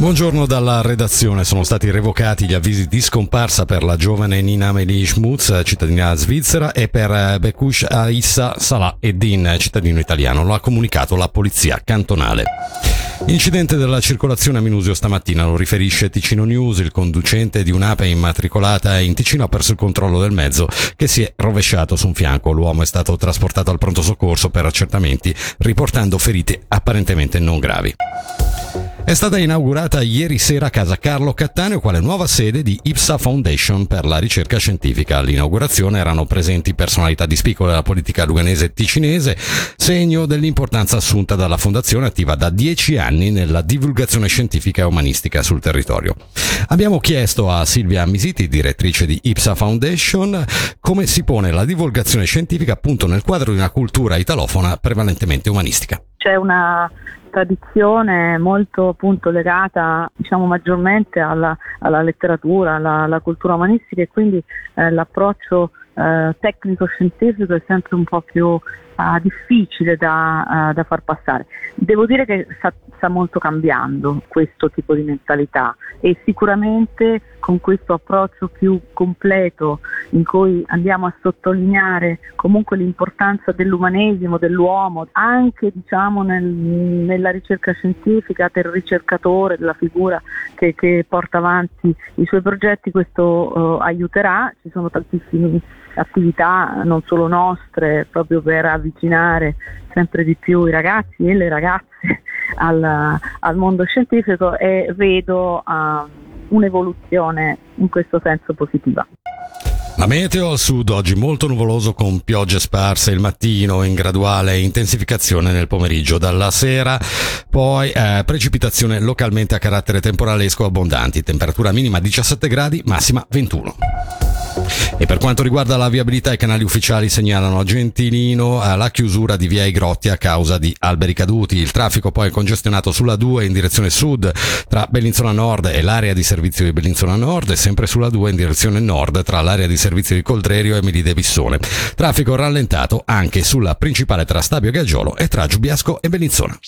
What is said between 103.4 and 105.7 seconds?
al mondo scientifico e vedo